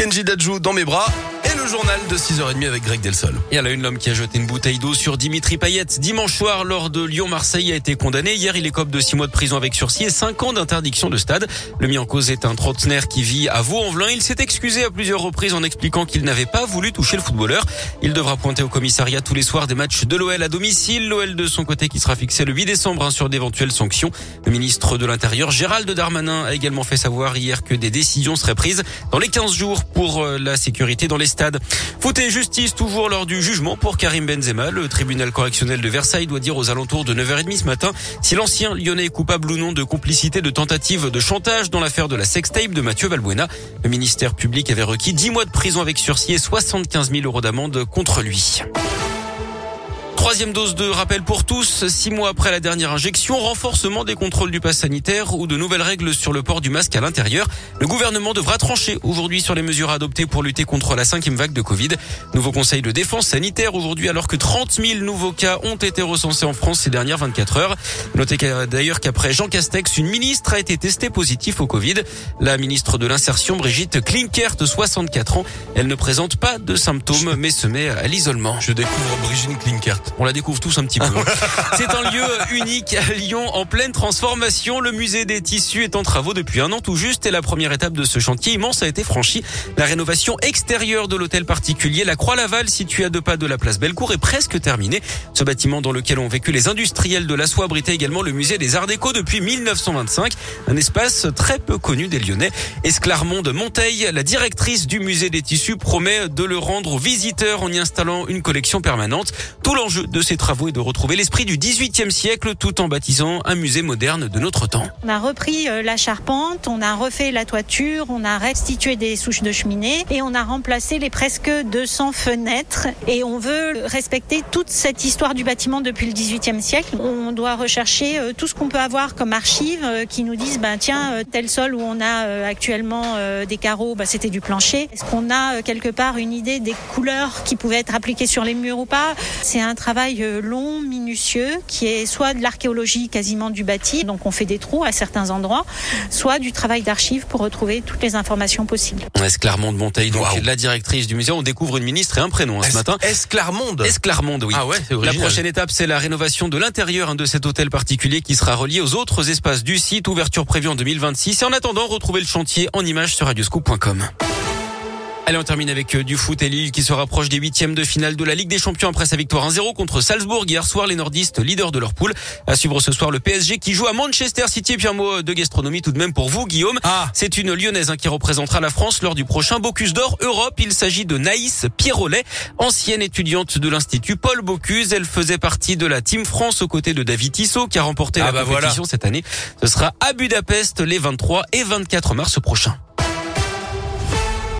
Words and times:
Kenji 0.00 0.24
Dajou 0.24 0.60
dans 0.60 0.72
mes 0.72 0.86
bras 0.86 1.04
journal 1.70 2.00
de 2.10 2.16
6h30 2.16 2.66
avec 2.66 2.82
Greg 2.82 3.00
Delsol. 3.00 3.34
Et 3.52 3.58
à 3.58 3.62
la 3.62 3.70
une, 3.70 3.82
l'homme 3.82 3.98
qui 3.98 4.10
a 4.10 4.14
jeté 4.14 4.38
une 4.38 4.46
bouteille 4.46 4.80
d'eau 4.80 4.92
sur 4.92 5.16
Dimitri 5.16 5.56
Payet 5.56 5.84
dimanche 5.98 6.34
soir 6.36 6.64
lors 6.64 6.90
de 6.90 7.04
Lyon-Marseille 7.04 7.70
a 7.70 7.76
été 7.76 7.94
condamné. 7.94 8.34
Hier, 8.34 8.56
il 8.56 8.66
écope 8.66 8.90
de 8.90 8.98
6 8.98 9.14
mois 9.14 9.28
de 9.28 9.32
prison 9.32 9.56
avec 9.56 9.74
sursis 9.74 10.02
et 10.02 10.10
5 10.10 10.42
ans 10.42 10.52
d'interdiction 10.52 11.10
de 11.10 11.16
stade. 11.16 11.46
Le 11.78 11.86
mis 11.86 11.96
en 11.96 12.06
cause 12.06 12.32
est 12.32 12.44
un 12.44 12.56
trentenaire 12.56 13.06
qui 13.06 13.22
vit 13.22 13.48
à 13.48 13.62
Vaux-en-Velin. 13.62 14.08
Il 14.10 14.20
s'est 14.20 14.36
excusé 14.40 14.82
à 14.82 14.90
plusieurs 14.90 15.20
reprises 15.20 15.54
en 15.54 15.62
expliquant 15.62 16.06
qu'il 16.06 16.24
n'avait 16.24 16.44
pas 16.44 16.64
voulu 16.64 16.90
toucher 16.90 17.16
le 17.16 17.22
footballeur. 17.22 17.64
Il 18.02 18.14
devra 18.14 18.36
pointer 18.36 18.64
au 18.64 18.68
commissariat 18.68 19.20
tous 19.20 19.34
les 19.34 19.42
soirs 19.42 19.68
des 19.68 19.76
matchs 19.76 20.06
de 20.06 20.16
l'OL 20.16 20.42
à 20.42 20.48
domicile. 20.48 21.08
L'OL 21.08 21.36
de 21.36 21.46
son 21.46 21.64
côté 21.64 21.88
qui 21.88 22.00
sera 22.00 22.16
fixé 22.16 22.44
le 22.44 22.52
8 22.52 22.64
décembre 22.64 23.04
hein, 23.04 23.12
sur 23.12 23.28
d'éventuelles 23.28 23.70
sanctions. 23.70 24.10
Le 24.44 24.50
ministre 24.50 24.98
de 24.98 25.06
l'Intérieur, 25.06 25.52
Gérald 25.52 25.88
Darmanin, 25.88 26.46
a 26.46 26.54
également 26.54 26.82
fait 26.82 26.96
savoir 26.96 27.36
hier 27.36 27.62
que 27.62 27.74
des 27.74 27.90
décisions 27.90 28.34
seraient 28.34 28.56
prises 28.56 28.82
dans 29.12 29.20
les 29.20 29.28
15 29.28 29.52
jours 29.52 29.84
pour 29.84 30.24
euh, 30.24 30.36
la 30.36 30.56
sécurité 30.56 31.06
dans 31.06 31.16
les 31.16 31.26
stades. 31.26 31.59
Foot 32.00 32.18
justice 32.28 32.74
toujours 32.74 33.08
lors 33.08 33.26
du 33.26 33.42
jugement 33.42 33.76
pour 33.76 33.96
Karim 33.96 34.26
Benzema. 34.26 34.70
Le 34.70 34.88
tribunal 34.88 35.32
correctionnel 35.32 35.80
de 35.80 35.88
Versailles 35.88 36.26
doit 36.26 36.40
dire 36.40 36.56
aux 36.56 36.70
alentours 36.70 37.04
de 37.04 37.14
9h30 37.14 37.58
ce 37.58 37.64
matin 37.64 37.92
si 38.22 38.34
l'ancien 38.34 38.74
lyonnais 38.74 39.06
est 39.06 39.10
coupable 39.10 39.50
ou 39.50 39.56
non 39.56 39.72
de 39.72 39.82
complicité 39.82 40.40
de 40.40 40.50
tentative 40.50 41.10
de 41.10 41.20
chantage 41.20 41.70
dans 41.70 41.80
l'affaire 41.80 42.08
de 42.08 42.16
la 42.16 42.24
sextape 42.24 42.70
de 42.70 42.80
Mathieu 42.80 43.08
Valbuena. 43.08 43.48
Le 43.84 43.90
ministère 43.90 44.34
public 44.34 44.70
avait 44.70 44.82
requis 44.82 45.12
10 45.12 45.30
mois 45.30 45.44
de 45.44 45.50
prison 45.50 45.80
avec 45.80 45.98
sursis 45.98 46.32
et 46.32 46.38
75 46.38 47.10
000 47.10 47.24
euros 47.24 47.40
d'amende 47.40 47.84
contre 47.84 48.22
lui. 48.22 48.62
Troisième 50.20 50.52
dose 50.52 50.74
de 50.74 50.86
rappel 50.86 51.22
pour 51.22 51.44
tous, 51.44 51.86
six 51.88 52.10
mois 52.10 52.28
après 52.28 52.50
la 52.50 52.60
dernière 52.60 52.92
injection, 52.92 53.38
renforcement 53.38 54.04
des 54.04 54.14
contrôles 54.14 54.50
du 54.50 54.60
pass 54.60 54.76
sanitaire 54.76 55.34
ou 55.34 55.46
de 55.46 55.56
nouvelles 55.56 55.80
règles 55.80 56.12
sur 56.12 56.34
le 56.34 56.42
port 56.42 56.60
du 56.60 56.68
masque 56.68 56.94
à 56.94 57.00
l'intérieur. 57.00 57.46
Le 57.80 57.86
gouvernement 57.86 58.34
devra 58.34 58.58
trancher 58.58 58.98
aujourd'hui 59.02 59.40
sur 59.40 59.54
les 59.54 59.62
mesures 59.62 59.88
adoptées 59.88 60.26
pour 60.26 60.42
lutter 60.42 60.64
contre 60.64 60.94
la 60.94 61.06
cinquième 61.06 61.36
vague 61.36 61.54
de 61.54 61.62
Covid. 61.62 61.88
Nouveau 62.34 62.52
conseil 62.52 62.82
de 62.82 62.90
défense 62.90 63.28
sanitaire 63.28 63.74
aujourd'hui 63.74 64.10
alors 64.10 64.28
que 64.28 64.36
30 64.36 64.72
000 64.72 65.00
nouveaux 65.00 65.32
cas 65.32 65.58
ont 65.62 65.76
été 65.76 66.02
recensés 66.02 66.44
en 66.44 66.52
France 66.52 66.80
ces 66.80 66.90
dernières 66.90 67.16
24 67.18 67.56
heures. 67.56 67.76
Notez 68.14 68.36
d'ailleurs 68.70 69.00
qu'après 69.00 69.32
Jean 69.32 69.48
Castex, 69.48 69.96
une 69.96 70.08
ministre 70.08 70.52
a 70.52 70.58
été 70.58 70.76
testée 70.76 71.08
positif 71.08 71.62
au 71.62 71.66
Covid. 71.66 71.94
La 72.40 72.58
ministre 72.58 72.98
de 72.98 73.06
l'Insertion, 73.06 73.56
Brigitte 73.56 74.04
Klinkert, 74.04 74.56
64 74.60 75.38
ans. 75.38 75.44
Elle 75.74 75.86
ne 75.86 75.94
présente 75.94 76.36
pas 76.36 76.58
de 76.58 76.76
symptômes 76.76 77.36
mais 77.38 77.50
se 77.50 77.66
met 77.66 77.88
à 77.88 78.06
l'isolement. 78.06 78.60
Je 78.60 78.72
découvre 78.72 79.16
Brigitte 79.22 79.58
Klinkert. 79.60 80.09
On 80.18 80.24
la 80.24 80.32
découvre 80.32 80.60
tous 80.60 80.78
un 80.78 80.84
petit 80.84 80.98
peu. 80.98 81.06
C'est 81.76 81.88
un 81.88 82.10
lieu 82.10 82.24
unique 82.52 82.94
à 82.94 83.12
Lyon 83.12 83.48
en 83.54 83.66
pleine 83.66 83.92
transformation. 83.92 84.80
Le 84.80 84.92
musée 84.92 85.24
des 85.24 85.40
tissus 85.40 85.84
est 85.84 85.96
en 85.96 86.02
travaux 86.02 86.34
depuis 86.34 86.60
un 86.60 86.72
an 86.72 86.80
tout 86.80 86.96
juste 86.96 87.26
et 87.26 87.30
la 87.30 87.42
première 87.42 87.72
étape 87.72 87.92
de 87.92 88.04
ce 88.04 88.18
chantier 88.18 88.54
immense 88.54 88.82
a 88.82 88.88
été 88.88 89.04
franchie. 89.04 89.42
La 89.76 89.84
rénovation 89.84 90.36
extérieure 90.42 91.08
de 91.08 91.16
l'hôtel 91.16 91.44
particulier, 91.44 92.04
la 92.04 92.16
Croix-Laval, 92.16 92.68
située 92.68 93.04
à 93.04 93.10
deux 93.10 93.20
pas 93.20 93.36
de 93.36 93.46
la 93.46 93.58
place 93.58 93.78
Bellecour, 93.78 94.12
est 94.12 94.18
presque 94.18 94.60
terminée. 94.60 95.02
Ce 95.34 95.44
bâtiment 95.44 95.80
dans 95.80 95.92
lequel 95.92 96.18
ont 96.18 96.28
vécu 96.28 96.52
les 96.52 96.68
industriels 96.68 97.26
de 97.26 97.34
la 97.34 97.46
soie 97.46 97.64
abritait 97.64 97.94
également 97.94 98.22
le 98.22 98.32
musée 98.32 98.58
des 98.58 98.76
Arts 98.76 98.86
Déco 98.86 99.12
depuis 99.12 99.40
1925. 99.40 100.32
Un 100.68 100.76
espace 100.76 101.26
très 101.34 101.58
peu 101.58 101.78
connu 101.78 102.08
des 102.08 102.18
Lyonnais. 102.18 102.50
Esclarmonde 102.84 103.52
Monteil, 103.52 104.08
la 104.12 104.22
directrice 104.22 104.86
du 104.86 105.00
musée 105.00 105.30
des 105.30 105.42
tissus, 105.42 105.76
promet 105.76 106.28
de 106.28 106.44
le 106.44 106.58
rendre 106.58 106.94
aux 106.94 106.98
visiteurs 106.98 107.62
en 107.62 107.72
y 107.72 107.78
installant 107.78 108.26
une 108.26 108.42
collection 108.42 108.80
permanente. 108.80 109.32
Tout 109.62 109.74
l'enjeu 109.74 109.99
de 110.06 110.22
ces 110.22 110.36
travaux 110.36 110.68
est 110.68 110.72
de 110.72 110.80
retrouver 110.80 111.16
l'esprit 111.16 111.44
du 111.44 111.58
XVIIIe 111.58 112.10
siècle 112.10 112.54
tout 112.54 112.80
en 112.80 112.88
baptisant 112.88 113.40
un 113.44 113.54
musée 113.54 113.82
moderne 113.82 114.28
de 114.28 114.38
notre 114.38 114.66
temps. 114.66 114.84
On 115.04 115.08
a 115.08 115.18
repris 115.18 115.68
euh, 115.68 115.82
la 115.82 115.96
charpente, 115.96 116.68
on 116.68 116.82
a 116.82 116.94
refait 116.94 117.30
la 117.32 117.44
toiture, 117.44 118.06
on 118.08 118.24
a 118.24 118.38
restitué 118.38 118.96
des 118.96 119.16
souches 119.16 119.42
de 119.42 119.52
cheminée 119.52 120.04
et 120.10 120.22
on 120.22 120.34
a 120.34 120.42
remplacé 120.42 120.98
les 120.98 121.10
presque 121.10 121.50
200 121.50 122.12
fenêtres 122.12 122.88
et 123.06 123.24
on 123.24 123.38
veut 123.38 123.84
respecter 123.84 124.42
toute 124.50 124.68
cette 124.68 125.04
histoire 125.04 125.34
du 125.34 125.44
bâtiment 125.44 125.80
depuis 125.80 126.06
le 126.06 126.12
XVIIIe 126.12 126.62
siècle. 126.62 126.96
On 126.98 127.32
doit 127.32 127.56
rechercher 127.56 128.18
euh, 128.18 128.32
tout 128.36 128.46
ce 128.46 128.54
qu'on 128.54 128.68
peut 128.68 128.78
avoir 128.78 129.14
comme 129.14 129.32
archives 129.32 129.84
euh, 129.84 130.04
qui 130.04 130.24
nous 130.24 130.36
disent 130.36 130.58
ben 130.58 130.78
tiens 130.78 131.22
tel 131.30 131.48
sol 131.48 131.74
où 131.74 131.80
on 131.80 132.00
a 132.00 132.46
actuellement 132.46 133.16
des 133.46 133.56
carreaux, 133.56 133.94
ben, 133.94 134.04
c'était 134.04 134.30
du 134.30 134.40
plancher. 134.40 134.88
Est-ce 134.92 135.04
qu'on 135.04 135.30
a 135.30 135.62
quelque 135.62 135.88
part 135.88 136.16
une 136.16 136.32
idée 136.32 136.60
des 136.60 136.74
couleurs 136.94 137.42
qui 137.44 137.56
pouvaient 137.56 137.80
être 137.80 137.94
appliquées 137.94 138.26
sur 138.26 138.44
les 138.44 138.54
murs 138.54 138.78
ou 138.78 138.86
pas? 138.86 139.14
C'est 139.42 139.60
un 139.60 139.74
travail 139.74 139.89
travail 139.92 140.22
euh, 140.22 140.40
long, 140.40 140.80
minutieux, 140.80 141.50
qui 141.66 141.88
est 141.88 142.06
soit 142.06 142.32
de 142.32 142.40
l'archéologie 142.40 143.08
quasiment 143.08 143.50
du 143.50 143.64
bâti, 143.64 144.04
donc 144.04 144.24
on 144.24 144.30
fait 144.30 144.44
des 144.44 144.60
trous 144.60 144.84
à 144.84 144.92
certains 144.92 145.30
endroits, 145.30 145.66
soit 146.10 146.38
du 146.38 146.52
travail 146.52 146.82
d'archives 146.82 147.26
pour 147.26 147.40
retrouver 147.40 147.82
toutes 147.84 148.00
les 148.00 148.14
informations 148.14 148.66
possibles. 148.66 149.02
Esclarmonde 149.20 149.76
Monteil, 149.76 150.12
donc 150.12 150.28
la 150.44 150.54
directrice 150.54 151.08
du 151.08 151.16
musée. 151.16 151.32
On 151.32 151.42
découvre 151.42 151.78
une 151.78 151.82
ministre 151.82 152.18
et 152.18 152.20
un 152.20 152.28
prénom 152.30 152.60
hein, 152.60 152.68
ce 152.70 152.74
matin. 152.74 152.98
Esclarmonde 153.02 153.80
Esclarmonde, 153.80 154.44
oui. 154.44 154.54
Ah 154.56 154.64
ouais, 154.64 154.78
la 155.02 155.12
prochaine 155.12 155.46
étape, 155.46 155.72
c'est 155.72 155.88
la 155.88 155.98
rénovation 155.98 156.48
de 156.48 156.56
l'intérieur 156.56 157.10
hein, 157.10 157.16
de 157.16 157.24
cet 157.24 157.44
hôtel 157.44 157.68
particulier 157.68 158.20
qui 158.20 158.36
sera 158.36 158.54
relié 158.54 158.80
aux 158.80 158.94
autres 158.94 159.28
espaces 159.28 159.64
du 159.64 159.76
site. 159.76 160.06
Ouverture 160.06 160.46
prévue 160.46 160.68
en 160.68 160.76
2026. 160.76 161.42
Et 161.42 161.44
en 161.44 161.52
attendant, 161.52 161.88
retrouvez 161.88 162.20
le 162.20 162.28
chantier 162.28 162.68
en 162.74 162.86
images 162.86 163.16
sur 163.16 163.26
radioscoop.com. 163.26 164.04
Allez, 165.30 165.38
on 165.38 165.44
termine 165.44 165.70
avec 165.70 165.94
euh, 165.94 166.02
du 166.02 166.16
foot 166.16 166.42
et 166.42 166.48
Lille 166.48 166.72
qui 166.72 166.82
se 166.82 166.92
rapproche 166.92 167.28
des 167.28 167.36
huitièmes 167.36 167.76
de 167.76 167.84
finale 167.84 168.16
de 168.16 168.24
la 168.24 168.34
Ligue 168.34 168.48
des 168.48 168.58
Champions 168.58 168.88
après 168.88 169.06
sa 169.06 169.14
victoire 169.14 169.48
1-0 169.48 169.74
contre 169.74 170.00
Salzbourg 170.00 170.44
hier 170.44 170.66
soir. 170.66 170.88
Les 170.88 170.96
nordistes 170.96 171.38
leaders 171.38 171.70
de 171.70 171.78
leur 171.78 171.94
poule. 171.94 172.12
À 172.48 172.56
suivre 172.56 172.80
ce 172.80 172.90
soir 172.90 173.12
le 173.12 173.20
PSG 173.20 173.58
qui 173.58 173.72
joue 173.72 173.86
à 173.86 173.92
Manchester 173.92 174.48
City. 174.48 174.72
Et 174.72 174.76
puis 174.76 174.88
un 174.88 174.92
mot 174.92 175.22
de 175.22 175.32
gastronomie 175.32 175.82
tout 175.82 175.92
de 175.92 175.98
même 175.98 176.12
pour 176.12 176.30
vous, 176.30 176.46
Guillaume. 176.46 176.80
Ah. 176.82 177.12
C'est 177.14 177.38
une 177.38 177.54
lyonnaise 177.54 177.90
hein, 177.90 177.96
qui 177.96 178.08
représentera 178.08 178.58
la 178.58 178.70
France 178.70 179.02
lors 179.02 179.14
du 179.14 179.24
prochain 179.24 179.60
Bocuse 179.60 179.92
d'Or 179.92 180.18
Europe. 180.20 180.54
Il 180.58 180.72
s'agit 180.72 181.04
de 181.06 181.16
Naïs 181.16 181.66
Pierrolet, 181.76 182.24
ancienne 182.58 183.00
étudiante 183.00 183.56
de 183.56 183.68
l'Institut 183.68 184.16
Paul 184.16 184.40
Bocuse. 184.42 184.92
Elle 184.92 185.04
faisait 185.04 185.38
partie 185.38 185.76
de 185.76 185.86
la 185.86 186.02
Team 186.02 186.24
France 186.24 186.60
aux 186.60 186.66
côtés 186.66 186.92
de 186.92 187.04
David 187.04 187.30
Tissot 187.30 187.68
qui 187.68 187.78
a 187.78 187.84
remporté 187.84 188.20
ah 188.20 188.24
la 188.24 188.32
bah 188.32 188.44
compétition 188.44 188.82
cette 188.82 189.04
année. 189.04 189.22
Ce 189.60 189.68
sera 189.68 189.92
à 190.00 190.12
Budapest 190.12 190.80
les 190.80 190.98
23 190.98 191.44
et 191.52 191.62
24 191.62 192.16
mars 192.16 192.40
prochains. 192.40 192.76